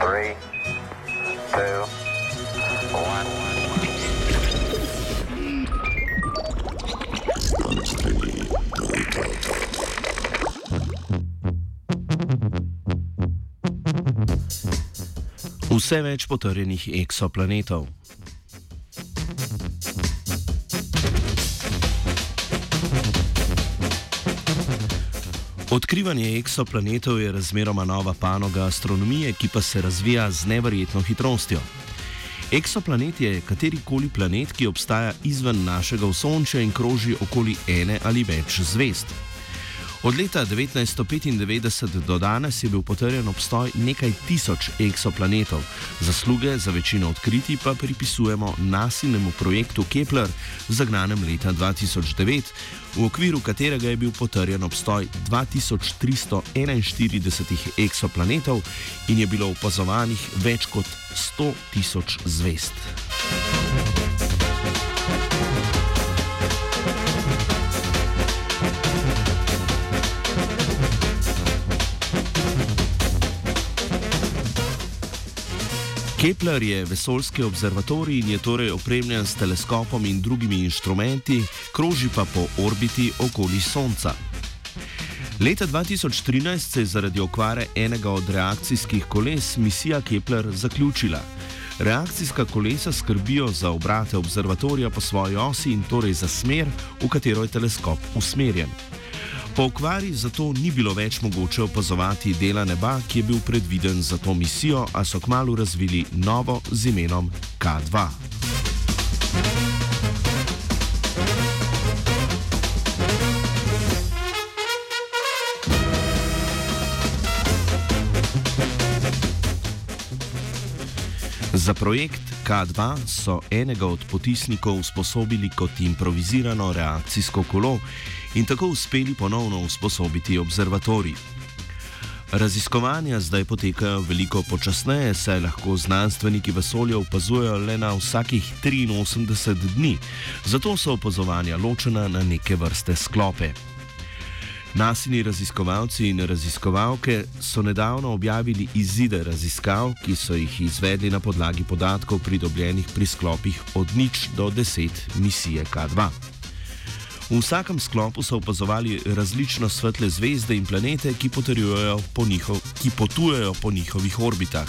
[0.00, 0.34] Three,
[1.52, 1.84] two,
[2.96, 3.26] one.
[15.70, 17.88] Vse več potrjenih eksoplanetov.
[25.70, 31.60] Odkrivanje eksoplanetov je razmeroma nova panoga astronomije, ki pa se razvija z neverjetno hitrostjo.
[32.52, 38.60] Eksoplanet je katerikoli planet, ki obstaja izven našega Osončja in kroži okoli ene ali več
[38.60, 39.06] zvezd.
[40.02, 45.62] Od leta 1995 do danes je bil potrjen obstoj nekaj tisoč eksoplanetov,
[46.00, 50.28] zasluge za večino odkritij pa pripisujemo nasilnemu projektu Kepler,
[50.68, 52.42] zagnanem leta 2009,
[52.96, 58.62] v okviru katerega je bil potrjen obstoj 2341 eksoplanetov
[59.08, 62.72] in je bilo opazovanih več kot 100 tisoč zvezd.
[76.20, 82.24] Kepler je vesoljski observatorij in je torej opremljen s teleskopom in drugimi inštrumenti, kroži pa
[82.34, 84.12] po orbiti okoli Sonca.
[85.40, 91.20] Leta 2013 se je zaradi okvare enega od reakcijskih koles misija Kepler zaključila.
[91.78, 96.66] Reakcijska kolesa skrbijo za obrate observatorija po svoji osi in torej za smer,
[97.02, 98.68] v katero je teleskop usmerjen.
[99.56, 104.18] Po okvari zato ni bilo več mogoče opazovati dela neba, ki je bil predviden za
[104.18, 108.08] to misijo, a so kmalo razvili novo z imenom K2.
[121.52, 127.78] Za projekt K2 so enega od potisnikov usposobili kot improvizirano reakcijsko kolo
[128.34, 131.14] in tako uspeli ponovno usposobiti observatorij.
[132.32, 139.98] Raziskovanja zdaj potekajo veliko počasneje, saj lahko znanstveniki vesolja opazujejo le na vsakih 83 dni,
[140.44, 143.52] zato so opazovanja ločena na neke vrste sklope.
[144.74, 151.64] Nasini raziskovalci in raziskovalke so nedavno objavili izide raziskav, ki so jih izvedli na podlagi
[151.64, 156.08] podatkov pridobljenih pri sklopih od nič do deset misije K2.
[157.30, 161.30] V vsakem sklopu so opazovali različno svetle zvezde in planete, ki,
[162.14, 164.68] po njihov, ki potujejo po njihovih orbitah.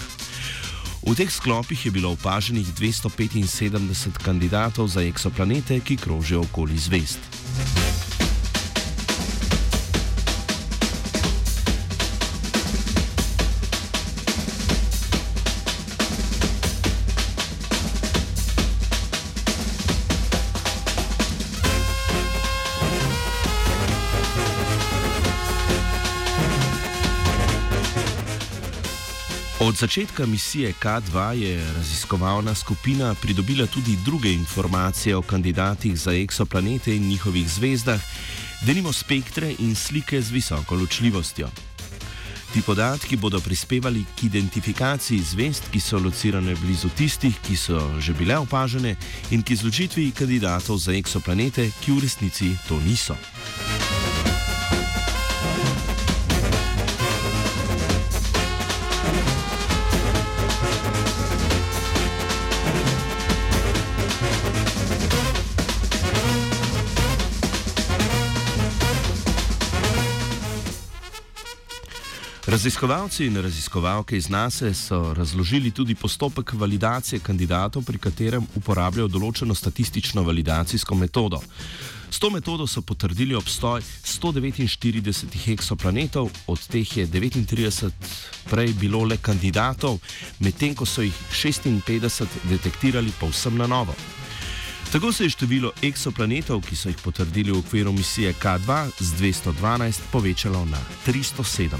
[1.02, 7.41] V teh sklopih je bilo opaženih 275 kandidatov za eksoplanete, ki krožijo okoli zvezd.
[29.62, 36.96] Od začetka misije K2 je raziskovalna skupina pridobila tudi druge informacije o kandidatih za eksoplanete
[36.96, 38.02] in njihovih zvezdah,
[38.66, 41.50] denimo spektre in slike z visoko ločljivostjo.
[42.54, 48.14] Ti podatki bodo prispevali k identifikaciji zvezd, ki so locirane blizu tistih, ki so že
[48.14, 48.96] bile opažene,
[49.32, 53.16] in k izločitvi kandidatov za eksoplanete, ki v resnici to niso.
[72.52, 79.56] Raziskovalci in raziskovalke iz NASA so razložili tudi postopek validacije kandidatov, pri katerem uporabljajo določeno
[79.56, 81.40] statistično validacijsko metodo.
[82.12, 87.90] S to metodo so potrdili obstoj 149 heksoplanetov, od teh je 39
[88.52, 90.02] prej bilo le kandidatov,
[90.44, 93.96] medtem ko so jih 56 detektirali povsem na novo.
[94.92, 100.12] Tako se je število eksoplanetov, ki so jih potrdili v okviru misije K2, z 212
[100.12, 101.80] povečalo na 307.